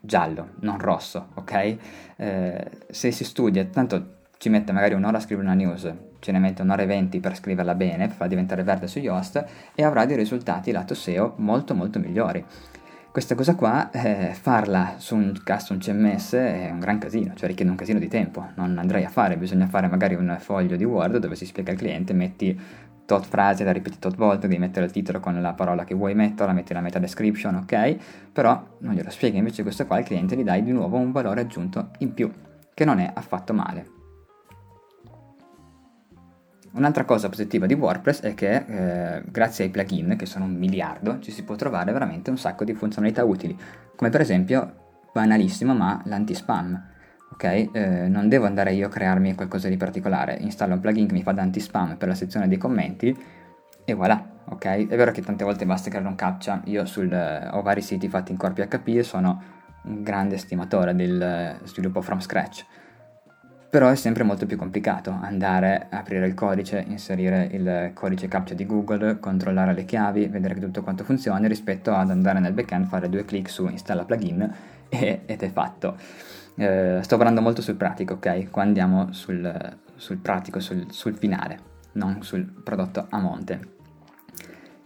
giallo, 0.00 0.50
non 0.60 0.78
rosso, 0.78 1.28
ok? 1.34 1.76
Eh, 2.16 2.70
se 2.90 3.10
si 3.10 3.24
studia, 3.24 3.64
tanto 3.66 4.22
ci 4.38 4.48
mette 4.48 4.72
magari 4.72 4.94
un'ora 4.94 5.18
a 5.18 5.20
scrivere 5.20 5.46
una 5.46 5.56
news, 5.56 5.92
ce 6.20 6.32
ne 6.32 6.38
mette 6.38 6.62
un'ora 6.62 6.82
e 6.82 6.86
venti 6.86 7.20
per 7.20 7.36
scriverla 7.36 7.74
bene, 7.74 8.06
per 8.06 8.10
farla 8.10 8.28
diventare 8.28 8.62
verde 8.62 8.86
su 8.86 8.98
Yoast 8.98 9.44
e 9.74 9.84
avrà 9.84 10.06
dei 10.06 10.16
risultati 10.16 10.72
lato 10.72 10.94
SEO 10.94 11.34
molto 11.36 11.74
molto 11.74 11.98
migliori. 11.98 12.44
Questa 13.14 13.36
cosa 13.36 13.54
qua, 13.54 13.92
eh, 13.92 14.34
farla 14.34 14.94
su 14.96 15.14
un 15.14 15.40
custom 15.44 15.78
CMS 15.78 16.32
è 16.32 16.68
un 16.72 16.80
gran 16.80 16.98
casino, 16.98 17.32
cioè 17.36 17.46
richiede 17.46 17.70
un 17.70 17.76
casino 17.76 18.00
di 18.00 18.08
tempo, 18.08 18.50
non 18.56 18.76
andrei 18.76 19.04
a 19.04 19.08
fare, 19.08 19.36
bisogna 19.36 19.68
fare 19.68 19.86
magari 19.86 20.16
un 20.16 20.36
foglio 20.40 20.74
di 20.74 20.82
Word 20.82 21.18
dove 21.18 21.36
si 21.36 21.46
spiega 21.46 21.70
al 21.70 21.76
cliente, 21.76 22.12
metti 22.12 22.60
tot 23.06 23.24
frase, 23.24 23.62
la 23.62 23.70
ripeti 23.70 24.00
tot 24.00 24.16
volte, 24.16 24.48
devi 24.48 24.58
mettere 24.58 24.86
il 24.86 24.90
titolo 24.90 25.20
con 25.20 25.40
la 25.40 25.52
parola 25.52 25.84
che 25.84 25.94
vuoi 25.94 26.16
metterla, 26.16 26.52
metti 26.52 26.72
la 26.72 26.80
meta 26.80 26.98
description, 26.98 27.54
ok? 27.54 27.96
Però 28.32 28.60
non 28.78 28.94
glielo 28.94 29.10
spieghi, 29.10 29.36
invece 29.36 29.62
questo 29.62 29.86
qua 29.86 29.98
al 29.98 30.02
cliente 30.02 30.34
gli 30.34 30.42
dai 30.42 30.64
di 30.64 30.72
nuovo 30.72 30.96
un 30.96 31.12
valore 31.12 31.42
aggiunto 31.42 31.90
in 31.98 32.14
più, 32.14 32.28
che 32.74 32.84
non 32.84 32.98
è 32.98 33.08
affatto 33.14 33.52
male. 33.52 33.93
Un'altra 36.74 37.04
cosa 37.04 37.28
positiva 37.28 37.66
di 37.66 37.74
WordPress 37.74 38.22
è 38.22 38.34
che 38.34 38.64
eh, 38.66 39.22
grazie 39.26 39.64
ai 39.64 39.70
plugin, 39.70 40.16
che 40.16 40.26
sono 40.26 40.44
un 40.44 40.56
miliardo, 40.56 41.20
ci 41.20 41.30
si 41.30 41.44
può 41.44 41.54
trovare 41.54 41.92
veramente 41.92 42.30
un 42.30 42.36
sacco 42.36 42.64
di 42.64 42.74
funzionalità 42.74 43.22
utili, 43.22 43.56
come 43.94 44.10
per 44.10 44.20
esempio, 44.20 45.06
banalissimo, 45.12 45.72
ma 45.72 46.02
l'anti-spam. 46.04 46.92
Ok, 47.30 47.44
eh, 47.44 48.08
non 48.08 48.28
devo 48.28 48.46
andare 48.46 48.72
io 48.72 48.86
a 48.86 48.90
crearmi 48.90 49.36
qualcosa 49.36 49.68
di 49.68 49.76
particolare, 49.76 50.36
installo 50.40 50.74
un 50.74 50.80
plugin 50.80 51.06
che 51.06 51.14
mi 51.14 51.22
fa 51.22 51.30
da 51.30 51.42
anti-spam 51.42 51.96
per 51.96 52.08
la 52.08 52.14
sezione 52.14 52.48
dei 52.48 52.58
commenti 52.58 53.16
e 53.84 53.92
voilà, 53.94 54.42
ok? 54.48 54.88
È 54.88 54.96
vero 54.96 55.12
che 55.12 55.22
tante 55.22 55.44
volte 55.44 55.66
basta 55.66 55.90
creare 55.90 56.08
un 56.08 56.16
captcha, 56.16 56.60
io 56.64 56.84
sul, 56.86 57.12
eh, 57.12 57.48
ho 57.52 57.62
vari 57.62 57.82
siti 57.82 58.08
fatti 58.08 58.32
in 58.32 58.38
core 58.38 58.52
PHP 58.52 58.88
e 58.88 59.02
sono 59.04 59.42
un 59.84 60.02
grande 60.02 60.36
estimatore 60.36 60.94
del 60.94 61.20
eh, 61.20 61.58
sviluppo 61.66 62.00
from 62.00 62.18
scratch, 62.18 62.64
però 63.74 63.88
è 63.88 63.96
sempre 63.96 64.22
molto 64.22 64.46
più 64.46 64.56
complicato 64.56 65.10
andare 65.10 65.88
a 65.90 65.98
aprire 65.98 66.28
il 66.28 66.34
codice, 66.34 66.84
inserire 66.86 67.48
il 67.50 67.90
codice 67.92 68.28
captcha 68.28 68.54
di 68.54 68.66
Google, 68.66 69.18
controllare 69.18 69.74
le 69.74 69.84
chiavi, 69.84 70.28
vedere 70.28 70.54
che 70.54 70.60
tutto 70.60 70.84
quanto 70.84 71.02
funzioni 71.02 71.48
rispetto 71.48 71.92
ad 71.92 72.10
andare 72.10 72.38
nel 72.38 72.52
backend, 72.52 72.86
fare 72.86 73.08
due 73.08 73.24
clic 73.24 73.50
su 73.50 73.66
installa 73.66 74.04
plugin 74.04 74.48
e, 74.88 75.22
ed 75.26 75.42
è 75.42 75.50
fatto. 75.50 75.96
Eh, 76.54 77.00
sto 77.02 77.16
parlando 77.16 77.40
molto 77.40 77.62
sul 77.62 77.74
pratico, 77.74 78.14
ok? 78.14 78.48
Qua 78.48 78.62
andiamo 78.62 79.12
sul, 79.12 79.76
sul 79.96 80.18
pratico, 80.18 80.60
sul, 80.60 80.86
sul 80.90 81.16
finale, 81.16 81.58
non 81.94 82.22
sul 82.22 82.44
prodotto 82.44 83.06
a 83.08 83.18
monte. 83.18 83.72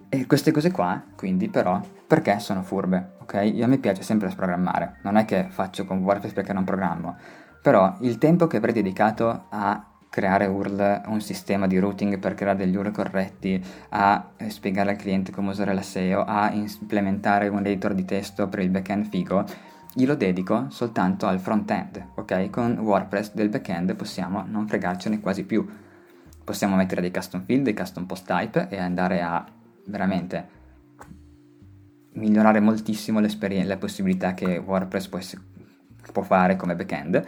E 0.08 0.24
queste 0.24 0.50
cose 0.50 0.70
qua, 0.70 1.02
quindi, 1.14 1.50
però, 1.50 1.78
perché 2.06 2.38
sono 2.38 2.62
furbe, 2.62 3.16
ok? 3.18 3.50
Io 3.52 3.66
a 3.66 3.68
me 3.68 3.76
piace 3.76 4.00
sempre 4.00 4.32
programmare, 4.34 4.96
non 5.02 5.16
è 5.16 5.26
che 5.26 5.48
faccio 5.50 5.84
con 5.84 5.98
WordPress 5.98 6.32
perché 6.32 6.54
non 6.54 6.64
programmo, 6.64 7.18
però 7.68 7.94
il 8.00 8.16
tempo 8.16 8.46
che 8.46 8.56
avrei 8.56 8.72
dedicato 8.72 9.44
a 9.50 9.86
creare 10.08 10.46
URL, 10.46 11.02
un 11.08 11.20
sistema 11.20 11.66
di 11.66 11.76
routing 11.78 12.18
per 12.18 12.32
creare 12.32 12.56
degli 12.56 12.74
URL 12.74 12.92
corretti, 12.92 13.62
a 13.90 14.30
eh, 14.38 14.48
spiegare 14.48 14.92
al 14.92 14.96
cliente 14.96 15.32
come 15.32 15.50
usare 15.50 15.74
la 15.74 15.82
SEO, 15.82 16.24
a 16.24 16.50
implementare 16.50 17.48
un 17.48 17.58
editor 17.58 17.92
di 17.92 18.06
testo 18.06 18.48
per 18.48 18.60
il 18.60 18.70
backend 18.70 19.10
figo, 19.10 19.44
glielo 19.92 20.14
dedico 20.14 20.70
soltanto 20.70 21.26
al 21.26 21.40
front-end, 21.40 22.12
ok? 22.14 22.48
Con 22.48 22.78
WordPress 22.78 23.34
del 23.34 23.50
backend 23.50 23.94
possiamo 23.96 24.46
non 24.48 24.66
fregarcene 24.66 25.20
quasi 25.20 25.44
più. 25.44 25.68
Possiamo 26.42 26.74
mettere 26.74 27.02
dei 27.02 27.12
custom 27.12 27.44
field, 27.44 27.64
dei 27.64 27.74
custom 27.74 28.06
post 28.06 28.24
type 28.26 28.68
e 28.70 28.78
andare 28.78 29.20
a 29.20 29.44
veramente 29.88 30.48
migliorare 32.12 32.60
moltissimo 32.60 33.20
le 33.20 33.76
possibilità 33.76 34.32
che 34.32 34.56
WordPress 34.56 35.08
può, 35.08 35.18
può 36.12 36.22
fare 36.22 36.56
come 36.56 36.74
backend 36.74 37.26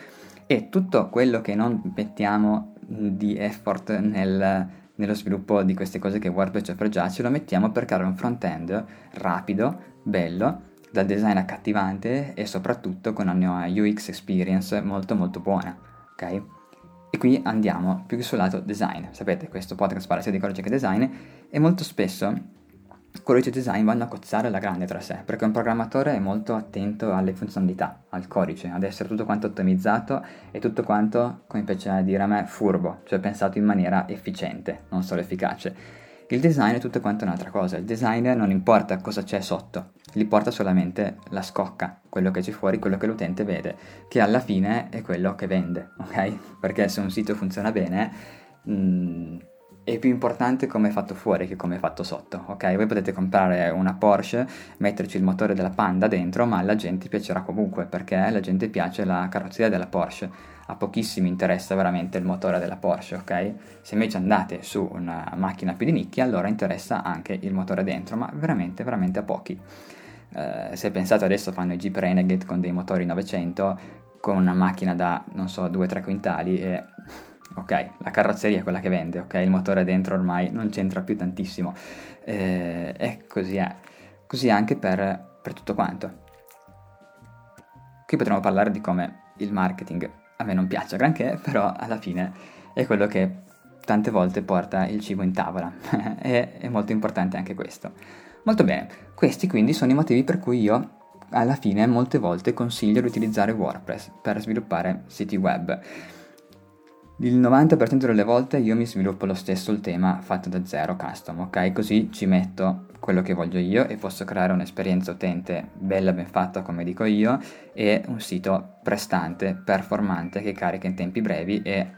e 0.50 0.68
tutto 0.68 1.10
quello 1.10 1.40
che 1.40 1.54
non 1.54 1.92
mettiamo 1.94 2.74
di 2.80 3.36
effort 3.36 3.96
nel, 3.98 4.68
nello 4.96 5.14
sviluppo 5.14 5.62
di 5.62 5.74
queste 5.74 6.00
cose 6.00 6.18
che 6.18 6.26
WordPress 6.26 6.70
offre 6.70 6.88
già, 6.88 7.08
ce 7.08 7.22
lo 7.22 7.30
mettiamo 7.30 7.70
per 7.70 7.84
creare 7.84 8.02
un 8.02 8.16
front-end 8.16 8.84
rapido, 9.12 9.80
bello, 10.02 10.62
dal 10.90 11.06
design 11.06 11.36
accattivante 11.36 12.34
e 12.34 12.46
soprattutto 12.46 13.12
con 13.12 13.28
una 13.28 13.66
UX 13.68 14.08
experience 14.08 14.80
molto 14.80 15.14
molto 15.14 15.38
buona, 15.38 15.78
ok? 16.14 16.42
E 17.10 17.16
qui 17.16 17.40
andiamo 17.44 18.02
più 18.08 18.16
che 18.16 18.24
sul 18.24 18.38
lato 18.38 18.58
design. 18.58 19.04
Sapete, 19.12 19.46
questo 19.46 19.76
podcast 19.76 20.08
parla 20.08 20.20
sia 20.20 20.32
di 20.32 20.40
codice 20.40 20.62
che 20.62 20.70
design 20.70 21.04
e 21.48 21.58
molto 21.60 21.84
spesso 21.84 22.58
codice 23.22 23.50
design 23.50 23.84
vanno 23.84 24.04
a 24.04 24.06
cozzare 24.06 24.48
alla 24.48 24.58
grande 24.58 24.86
tra 24.86 25.00
sé, 25.00 25.20
perché 25.24 25.44
un 25.44 25.50
programmatore 25.50 26.14
è 26.14 26.18
molto 26.18 26.54
attento 26.54 27.12
alle 27.12 27.32
funzionalità, 27.32 28.04
al 28.10 28.26
codice, 28.28 28.68
ad 28.68 28.82
essere 28.82 29.08
tutto 29.08 29.24
quanto 29.24 29.48
ottimizzato 29.48 30.24
e 30.50 30.58
tutto 30.58 30.82
quanto, 30.82 31.42
come 31.46 31.64
piace 31.64 32.02
dire 32.04 32.22
a 32.22 32.26
me, 32.26 32.44
furbo, 32.46 33.00
cioè 33.04 33.18
pensato 33.18 33.58
in 33.58 33.64
maniera 33.64 34.08
efficiente, 34.08 34.84
non 34.90 35.02
solo 35.02 35.20
efficace. 35.20 35.98
Il 36.28 36.38
design 36.38 36.74
è 36.74 36.78
tutto 36.78 37.00
quanto 37.00 37.24
un'altra 37.24 37.50
cosa, 37.50 37.76
il 37.76 37.84
design 37.84 38.28
non 38.28 38.52
importa 38.52 38.98
cosa 38.98 39.24
c'è 39.24 39.40
sotto, 39.40 39.90
gli 40.12 40.24
porta 40.26 40.52
solamente 40.52 41.16
la 41.30 41.42
scocca, 41.42 42.00
quello 42.08 42.30
che 42.30 42.40
c'è 42.40 42.52
fuori, 42.52 42.78
quello 42.78 42.98
che 42.98 43.06
l'utente 43.06 43.42
vede, 43.42 43.76
che 44.08 44.20
alla 44.20 44.38
fine 44.38 44.88
è 44.90 45.02
quello 45.02 45.34
che 45.34 45.48
vende, 45.48 45.90
ok? 45.98 46.58
Perché 46.60 46.88
se 46.88 47.00
un 47.00 47.10
sito 47.10 47.34
funziona 47.34 47.72
bene, 47.72 48.12
mh, 48.62 48.72
mm, 48.72 49.36
è 49.82 49.98
più 49.98 50.10
importante 50.10 50.66
come 50.66 50.88
è 50.88 50.90
fatto 50.90 51.14
fuori 51.14 51.46
che 51.46 51.56
come 51.56 51.76
è 51.76 51.78
fatto 51.78 52.02
sotto, 52.02 52.44
ok? 52.46 52.76
Voi 52.76 52.86
potete 52.86 53.12
comprare 53.12 53.70
una 53.70 53.94
Porsche, 53.94 54.46
metterci 54.78 55.16
il 55.16 55.22
motore 55.22 55.54
della 55.54 55.70
Panda 55.70 56.06
dentro, 56.06 56.46
ma 56.46 56.58
alla 56.58 56.76
gente 56.76 57.08
piacerà 57.08 57.40
comunque 57.42 57.86
perché 57.86 58.16
alla 58.16 58.40
gente 58.40 58.68
piace 58.68 59.04
la 59.04 59.26
carrozzeria 59.30 59.68
della 59.68 59.86
Porsche, 59.86 60.30
a 60.66 60.76
pochissimi 60.76 61.28
interessa 61.28 61.74
veramente 61.74 62.18
il 62.18 62.24
motore 62.24 62.58
della 62.58 62.76
Porsche, 62.76 63.16
ok? 63.16 63.52
Se 63.80 63.94
invece 63.94 64.18
andate 64.18 64.62
su 64.62 64.86
una 64.92 65.32
macchina 65.36 65.72
più 65.72 65.86
di 65.86 65.92
nicchia, 65.92 66.24
allora 66.24 66.48
interessa 66.48 67.02
anche 67.02 67.36
il 67.40 67.52
motore 67.52 67.82
dentro, 67.82 68.16
ma 68.16 68.30
veramente, 68.34 68.84
veramente 68.84 69.18
a 69.18 69.22
pochi. 69.22 69.58
Uh, 70.32 70.74
se 70.74 70.92
pensate 70.92 71.24
adesso 71.24 71.50
fanno 71.50 71.72
i 71.72 71.76
Jeep 71.76 71.96
Renegade 71.96 72.44
con 72.44 72.60
dei 72.60 72.70
motori 72.70 73.04
900 73.04 73.78
con 74.20 74.36
una 74.36 74.54
macchina 74.54 74.94
da 74.94 75.24
non 75.32 75.48
so 75.48 75.64
2-3 75.64 76.04
quintali 76.04 76.60
e 76.60 76.84
ok, 77.54 77.90
la 77.98 78.10
carrozzeria 78.10 78.60
è 78.60 78.62
quella 78.62 78.80
che 78.80 78.88
vende, 78.88 79.20
ok, 79.20 79.34
il 79.34 79.50
motore 79.50 79.84
dentro 79.84 80.14
ormai 80.14 80.50
non 80.50 80.68
c'entra 80.70 81.00
più 81.00 81.16
tantissimo, 81.16 81.74
eh, 82.24 82.94
e 82.96 83.24
così 83.28 83.56
è, 83.56 83.74
così 84.26 84.50
anche 84.50 84.76
per, 84.76 85.38
per 85.42 85.52
tutto 85.52 85.74
quanto. 85.74 86.28
Qui 88.06 88.16
potremmo 88.16 88.40
parlare 88.40 88.70
di 88.70 88.80
come 88.80 89.32
il 89.38 89.52
marketing 89.52 90.10
a 90.40 90.44
me 90.44 90.54
non 90.54 90.66
piaccia 90.66 90.96
granché, 90.96 91.38
però 91.42 91.72
alla 91.76 91.98
fine 91.98 92.32
è 92.72 92.86
quello 92.86 93.06
che 93.06 93.48
tante 93.84 94.10
volte 94.10 94.42
porta 94.42 94.86
il 94.86 95.00
cibo 95.00 95.22
in 95.22 95.32
tavola, 95.32 95.72
e 96.20 96.58
è 96.58 96.68
molto 96.68 96.92
importante 96.92 97.36
anche 97.36 97.54
questo. 97.54 97.92
Molto 98.44 98.64
bene, 98.64 98.88
questi 99.14 99.46
quindi 99.46 99.72
sono 99.74 99.92
i 99.92 99.94
motivi 99.94 100.24
per 100.24 100.38
cui 100.38 100.60
io 100.60 100.98
alla 101.30 101.54
fine 101.54 101.86
molte 101.86 102.18
volte 102.18 102.54
consiglio 102.54 103.00
di 103.00 103.06
utilizzare 103.06 103.52
WordPress 103.52 104.10
per 104.22 104.40
sviluppare 104.40 105.04
siti 105.06 105.36
web. 105.36 105.78
Il 107.22 107.38
90% 107.38 108.06
delle 108.06 108.24
volte 108.24 108.56
io 108.56 108.74
mi 108.74 108.86
sviluppo 108.86 109.26
lo 109.26 109.34
stesso 109.34 109.72
il 109.72 109.80
tema 109.80 110.20
fatto 110.22 110.48
da 110.48 110.64
zero 110.64 110.96
custom, 110.96 111.40
ok? 111.40 111.70
Così 111.70 112.08
ci 112.10 112.24
metto 112.24 112.86
quello 112.98 113.20
che 113.20 113.34
voglio 113.34 113.58
io 113.58 113.86
e 113.88 113.96
posso 113.96 114.24
creare 114.24 114.54
un'esperienza 114.54 115.10
utente 115.10 115.68
bella, 115.74 116.14
ben 116.14 116.28
fatta 116.28 116.62
come 116.62 116.82
dico 116.82 117.04
io 117.04 117.38
e 117.74 118.02
un 118.06 118.20
sito 118.20 118.76
prestante, 118.82 119.54
performante 119.54 120.40
che 120.40 120.52
carica 120.52 120.86
in 120.86 120.94
tempi 120.94 121.20
brevi 121.20 121.60
e 121.60 121.90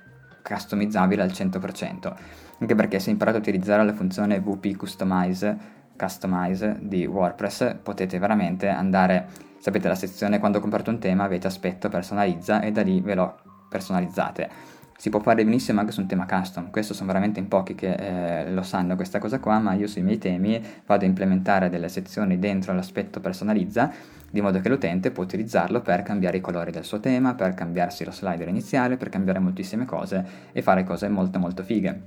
customizzabile 0.43 1.23
al 1.23 1.31
100%. 1.31 2.14
Anche 2.59 2.75
perché 2.75 2.99
se 2.99 3.11
imparate 3.11 3.37
a 3.37 3.41
utilizzare 3.41 3.85
la 3.85 3.93
funzione 3.93 4.41
VP 4.41 4.76
Customize 4.76 5.57
customize 5.97 6.79
di 6.81 7.07
WordPress 7.07 7.76
potete 7.81 8.19
veramente 8.19 8.67
andare, 8.67 9.29
sapete 9.61 9.87
la 9.87 9.95
sezione 9.95 10.41
quando 10.41 10.59
comprate 10.59 10.91
un 10.91 10.99
tema 10.99 11.23
avete 11.23 11.47
aspetto 11.47 11.88
personalizza 11.88 12.61
e 12.61 12.73
da 12.73 12.83
lì 12.83 13.00
ve 13.00 13.14
lo 13.14 13.38
personalizzate. 13.69 14.81
Si 15.02 15.11
può 15.11 15.18
fare 15.18 15.44
benissimo 15.44 15.80
anche 15.80 15.90
su 15.90 16.00
un 16.00 16.06
tema 16.06 16.26
custom, 16.26 16.71
questo 16.71 16.94
sono 16.94 17.09
veramente 17.09 17.40
in 17.40 17.49
pochi 17.49 17.75
che 17.75 17.92
eh, 17.92 18.52
lo 18.52 18.62
sanno 18.62 18.94
questa 18.94 19.18
cosa 19.18 19.40
qua, 19.40 19.59
ma 19.59 19.73
io 19.73 19.88
sui 19.88 20.00
miei 20.00 20.16
temi 20.16 20.64
vado 20.87 21.04
a 21.04 21.09
implementare 21.09 21.68
delle 21.68 21.88
sezioni 21.88 22.38
dentro 22.38 22.73
l'aspetto 22.73 23.18
personalizza 23.18 23.90
di 24.30 24.40
modo 24.40 24.61
che 24.61 24.68
l'utente 24.68 25.11
può 25.11 25.25
utilizzarlo 25.25 25.80
per 25.80 26.04
cambiare 26.04 26.37
i 26.37 26.40
colori 26.40 26.71
del 26.71 26.85
suo 26.85 27.00
tema, 27.00 27.35
per 27.35 27.52
cambiarsi 27.52 28.04
lo 28.04 28.12
slider 28.12 28.47
iniziale, 28.47 28.97
per 28.97 29.09
cambiare 29.09 29.40
moltissime 29.40 29.87
cose 29.87 30.25
e 30.52 30.62
fare 30.62 30.85
cose 30.85 31.09
molto 31.09 31.40
molto 31.40 31.64
fighe. 31.64 32.02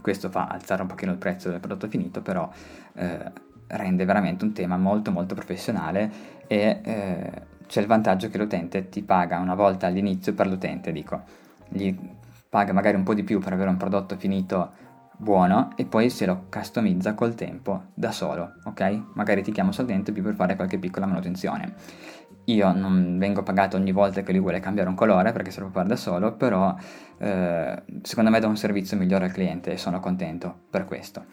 Questo 0.00 0.28
fa 0.28 0.48
alzare 0.48 0.82
un 0.82 0.88
pochino 0.88 1.12
il 1.12 1.18
prezzo 1.18 1.50
del 1.50 1.60
prodotto 1.60 1.86
finito, 1.86 2.20
però 2.20 2.50
eh, 2.94 3.30
rende 3.68 4.04
veramente 4.04 4.44
un 4.44 4.52
tema 4.52 4.76
molto 4.76 5.12
molto 5.12 5.36
professionale 5.36 6.10
e 6.48 6.80
eh, 6.82 7.30
c'è 7.68 7.80
il 7.80 7.86
vantaggio 7.86 8.28
che 8.28 8.38
l'utente 8.38 8.88
ti 8.88 9.04
paga 9.04 9.38
una 9.38 9.54
volta 9.54 9.86
all'inizio 9.86 10.34
per 10.34 10.48
l'utente, 10.48 10.90
dico, 10.90 11.22
gli 11.68 11.94
paga 12.54 12.72
magari 12.72 12.94
un 12.94 13.02
po' 13.02 13.14
di 13.14 13.24
più 13.24 13.40
per 13.40 13.52
avere 13.52 13.68
un 13.68 13.76
prodotto 13.76 14.16
finito 14.16 14.74
buono 15.16 15.72
e 15.74 15.86
poi 15.86 16.08
se 16.08 16.24
lo 16.24 16.46
customizza 16.48 17.12
col 17.14 17.34
tempo 17.34 17.86
da 17.94 18.12
solo, 18.12 18.52
ok? 18.62 19.06
Magari 19.14 19.42
ti 19.42 19.50
chiamo 19.50 19.72
solamente 19.72 20.12
più 20.12 20.22
per 20.22 20.36
fare 20.36 20.54
qualche 20.54 20.78
piccola 20.78 21.06
manutenzione. 21.06 21.74
Io 22.44 22.72
non 22.72 23.18
vengo 23.18 23.42
pagato 23.42 23.76
ogni 23.76 23.90
volta 23.90 24.22
che 24.22 24.30
lui 24.30 24.40
vuole 24.40 24.60
cambiare 24.60 24.88
un 24.88 24.94
colore 24.94 25.32
perché 25.32 25.50
se 25.50 25.58
lo 25.58 25.66
può 25.66 25.80
fare 25.80 25.88
da 25.88 25.96
solo, 25.96 26.36
però 26.36 26.76
eh, 27.18 27.82
secondo 28.02 28.30
me 28.30 28.38
do 28.38 28.46
un 28.46 28.56
servizio 28.56 28.96
migliore 28.96 29.24
al 29.24 29.32
cliente 29.32 29.72
e 29.72 29.76
sono 29.76 29.98
contento 29.98 30.54
per 30.70 30.84
questo. 30.84 31.24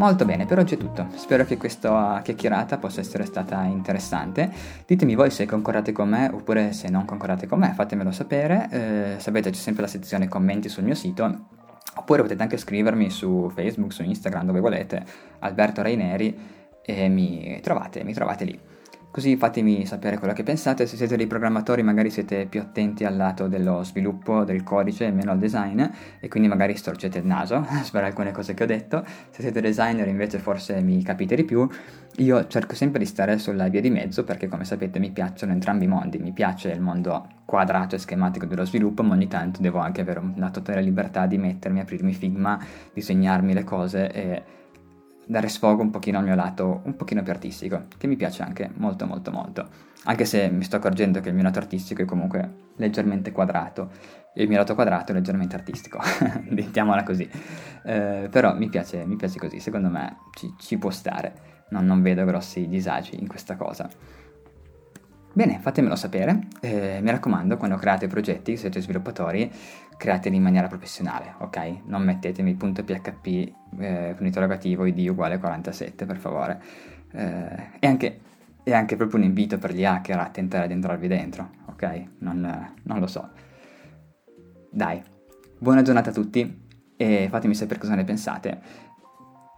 Molto 0.00 0.24
bene, 0.24 0.46
per 0.46 0.58
oggi 0.58 0.76
è 0.76 0.78
tutto. 0.78 1.08
Spero 1.16 1.44
che 1.44 1.58
questa 1.58 2.22
chiacchierata 2.24 2.78
possa 2.78 3.00
essere 3.00 3.26
stata 3.26 3.64
interessante. 3.64 4.50
Ditemi 4.86 5.14
voi 5.14 5.28
se 5.28 5.44
concordate 5.44 5.92
con 5.92 6.08
me 6.08 6.30
oppure 6.32 6.72
se 6.72 6.88
non 6.88 7.04
concordate 7.04 7.46
con 7.46 7.58
me, 7.58 7.74
fatemelo 7.74 8.10
sapere. 8.10 8.68
Eh, 8.70 9.14
sapete 9.18 9.50
c'è 9.50 9.58
sempre 9.58 9.82
la 9.82 9.88
sezione 9.88 10.26
commenti 10.26 10.70
sul 10.70 10.84
mio 10.84 10.94
sito 10.94 11.48
Oppure 11.96 12.22
potete 12.22 12.42
anche 12.42 12.56
scrivermi 12.56 13.10
su 13.10 13.50
Facebook, 13.54 13.92
su 13.92 14.02
Instagram, 14.02 14.46
dove 14.46 14.60
volete, 14.60 15.04
Alberto 15.40 15.82
Raineri, 15.82 16.34
e 16.80 17.08
mi 17.08 17.60
trovate, 17.60 18.02
mi 18.02 18.14
trovate 18.14 18.44
lì. 18.46 18.58
Così 19.12 19.36
fatemi 19.36 19.86
sapere 19.86 20.18
quello 20.18 20.32
che 20.32 20.44
pensate, 20.44 20.86
se 20.86 20.94
siete 20.94 21.16
dei 21.16 21.26
programmatori 21.26 21.82
magari 21.82 22.10
siete 22.10 22.46
più 22.46 22.60
attenti 22.60 23.04
al 23.04 23.16
lato 23.16 23.48
dello 23.48 23.82
sviluppo 23.82 24.44
del 24.44 24.62
codice 24.62 25.06
e 25.06 25.10
meno 25.10 25.32
al 25.32 25.38
design 25.38 25.82
e 26.20 26.28
quindi 26.28 26.48
magari 26.48 26.76
storcete 26.76 27.18
il 27.18 27.26
naso 27.26 27.66
per 27.90 28.04
alcune 28.04 28.30
cose 28.30 28.54
che 28.54 28.62
ho 28.62 28.66
detto, 28.66 29.04
se 29.30 29.42
siete 29.42 29.60
designer 29.60 30.06
invece 30.06 30.38
forse 30.38 30.80
mi 30.80 31.02
capite 31.02 31.34
di 31.34 31.44
più, 31.44 31.68
io 32.18 32.46
cerco 32.46 32.76
sempre 32.76 33.00
di 33.00 33.04
stare 33.04 33.38
sulla 33.38 33.66
via 33.66 33.80
di 33.80 33.90
mezzo 33.90 34.22
perché 34.22 34.46
come 34.46 34.64
sapete 34.64 35.00
mi 35.00 35.10
piacciono 35.10 35.50
entrambi 35.50 35.86
i 35.86 35.88
mondi, 35.88 36.18
mi 36.18 36.32
piace 36.32 36.70
il 36.70 36.80
mondo 36.80 37.26
quadrato 37.44 37.96
e 37.96 37.98
schematico 37.98 38.46
dello 38.46 38.64
sviluppo 38.64 39.02
ma 39.02 39.14
ogni 39.14 39.26
tanto 39.26 39.60
devo 39.60 39.80
anche 39.80 40.02
avere 40.02 40.20
una 40.20 40.50
totale 40.50 40.82
libertà 40.82 41.26
di 41.26 41.36
mettermi, 41.36 41.80
aprirmi 41.80 42.12
Figma, 42.12 42.64
disegnarmi 42.92 43.54
le 43.54 43.64
cose 43.64 44.08
e 44.12 44.42
dare 45.30 45.46
sfogo 45.46 45.80
un 45.80 45.90
pochino 45.90 46.18
al 46.18 46.24
mio 46.24 46.34
lato 46.34 46.80
un 46.82 46.96
pochino 46.96 47.22
più 47.22 47.30
artistico, 47.30 47.84
che 47.96 48.08
mi 48.08 48.16
piace 48.16 48.42
anche 48.42 48.68
molto 48.74 49.06
molto 49.06 49.30
molto. 49.30 49.68
Anche 50.04 50.24
se 50.24 50.50
mi 50.50 50.64
sto 50.64 50.76
accorgendo 50.76 51.20
che 51.20 51.28
il 51.28 51.34
mio 51.34 51.44
lato 51.44 51.60
artistico 51.60 52.02
è 52.02 52.04
comunque 52.04 52.70
leggermente 52.76 53.30
quadrato 53.30 53.90
e 54.34 54.42
il 54.42 54.48
mio 54.48 54.58
lato 54.58 54.74
quadrato 54.74 55.12
è 55.12 55.14
leggermente 55.14 55.54
artistico, 55.54 56.00
mettiamola 56.50 57.04
così. 57.04 57.30
Eh, 57.84 58.28
però 58.28 58.56
mi 58.56 58.68
piace, 58.68 59.04
mi 59.04 59.14
piace 59.14 59.38
così, 59.38 59.60
secondo 59.60 59.88
me 59.88 60.16
ci, 60.34 60.52
ci 60.58 60.78
può 60.78 60.90
stare, 60.90 61.66
non, 61.70 61.86
non 61.86 62.02
vedo 62.02 62.24
grossi 62.24 62.66
disagi 62.66 63.20
in 63.20 63.28
questa 63.28 63.54
cosa. 63.54 63.88
Bene, 65.40 65.58
fatemelo 65.58 65.96
sapere, 65.96 66.48
eh, 66.60 66.98
mi 67.00 67.10
raccomando, 67.10 67.56
quando 67.56 67.76
create 67.76 68.08
progetti, 68.08 68.58
siete 68.58 68.82
sviluppatori, 68.82 69.50
createli 69.96 70.36
in 70.36 70.42
maniera 70.42 70.66
professionale, 70.66 71.32
ok? 71.38 71.84
Non 71.86 72.02
mettetemi 72.02 72.52
punto 72.56 72.84
.php 72.84 73.26
eh, 73.78 74.14
con 74.18 74.26
interrogativo 74.26 74.84
id 74.84 74.98
uguale 75.08 75.38
47, 75.38 76.04
per 76.04 76.18
favore. 76.18 76.62
Eh, 77.12 77.68
e, 77.78 77.86
anche, 77.86 78.20
è 78.62 78.74
anche 78.74 78.96
proprio 78.96 79.18
un 79.18 79.24
invito 79.24 79.56
per 79.56 79.72
gli 79.72 79.82
hacker 79.82 80.18
a 80.18 80.28
tentare 80.28 80.66
di 80.66 80.74
entrarvi 80.74 81.08
dentro, 81.08 81.48
ok? 81.68 82.02
Non, 82.18 82.74
non 82.82 82.98
lo 82.98 83.06
so. 83.06 83.30
Dai, 84.70 85.02
buona 85.58 85.80
giornata 85.80 86.10
a 86.10 86.12
tutti 86.12 86.68
e 86.98 87.28
fatemi 87.30 87.54
sapere 87.54 87.80
cosa 87.80 87.94
ne 87.94 88.04
pensate. 88.04 88.60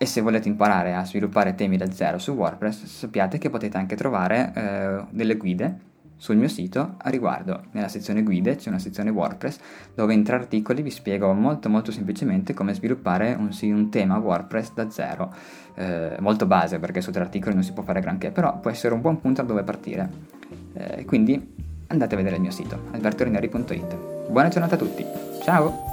E 0.03 0.07
se 0.07 0.21
volete 0.21 0.49
imparare 0.49 0.97
a 0.97 1.05
sviluppare 1.05 1.55
temi 1.55 1.77
da 1.77 1.89
zero 1.93 2.19
su 2.19 2.33
WordPress, 2.33 2.87
sappiate 2.87 3.39
che 3.39 3.51
potete 3.51 3.77
anche 3.77 3.95
trovare 3.95 4.53
eh, 4.53 5.05
delle 5.11 5.37
guide 5.37 5.79
sul 6.17 6.35
mio 6.35 6.49
sito 6.49 6.95
a 6.97 7.09
riguardo. 7.09 7.67
Nella 7.71 7.87
sezione 7.87 8.25
guide 8.25 8.57
c'è 8.57 8.69
una 8.69 8.81
sezione 8.81 9.11
WordPress 9.11 9.61
dove 9.95 10.13
in 10.13 10.25
tre 10.25 10.35
articoli 10.35 10.83
vi 10.83 10.91
spiego 10.91 11.33
molto 11.35 11.69
molto 11.69 11.93
semplicemente 11.93 12.53
come 12.53 12.75
sviluppare 12.75 13.37
un, 13.39 13.51
un 13.61 13.91
tema 13.91 14.19
WordPress 14.19 14.73
da 14.75 14.91
zero. 14.91 15.33
Eh, 15.77 16.17
molto 16.19 16.47
base 16.47 16.81
perché 16.81 17.01
su 17.01 17.13
tre 17.13 17.23
articoli 17.23 17.55
non 17.55 17.63
si 17.63 17.73
può 17.73 17.85
fare 17.85 18.01
granché, 18.01 18.33
però 18.33 18.59
può 18.59 18.73
essere 18.73 18.95
un 18.95 19.01
buon 19.03 19.21
punto 19.21 19.43
da 19.43 19.47
dove 19.47 19.63
partire. 19.63 20.11
Eh, 20.73 21.05
quindi 21.05 21.55
andate 21.87 22.15
a 22.15 22.17
vedere 22.17 22.35
il 22.35 22.43
mio 22.43 22.51
sito 22.51 22.89
albertorineri.it. 22.91 24.29
Buona 24.29 24.49
giornata 24.49 24.75
a 24.75 24.79
tutti, 24.79 25.07
ciao! 25.45 25.92